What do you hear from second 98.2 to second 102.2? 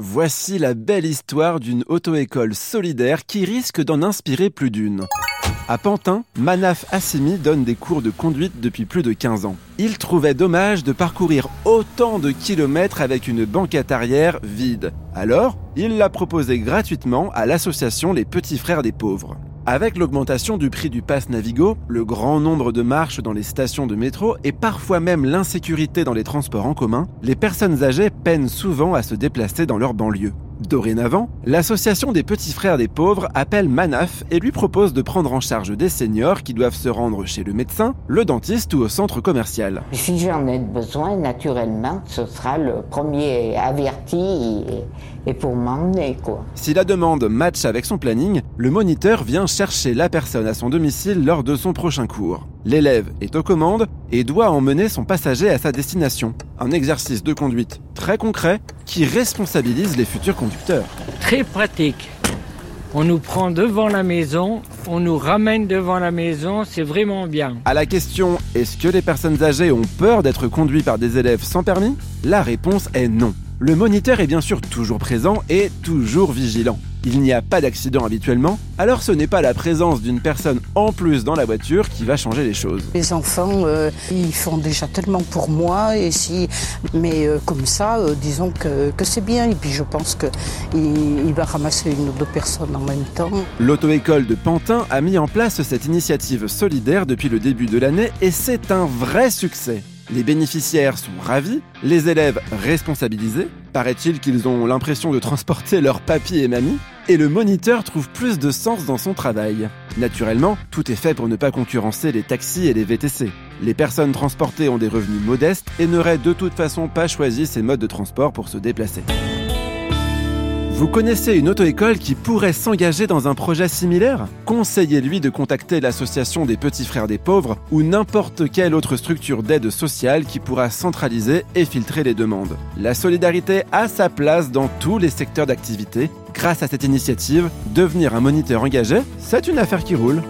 et c'est un vrai succès. Les bénéficiaires sont ravis, les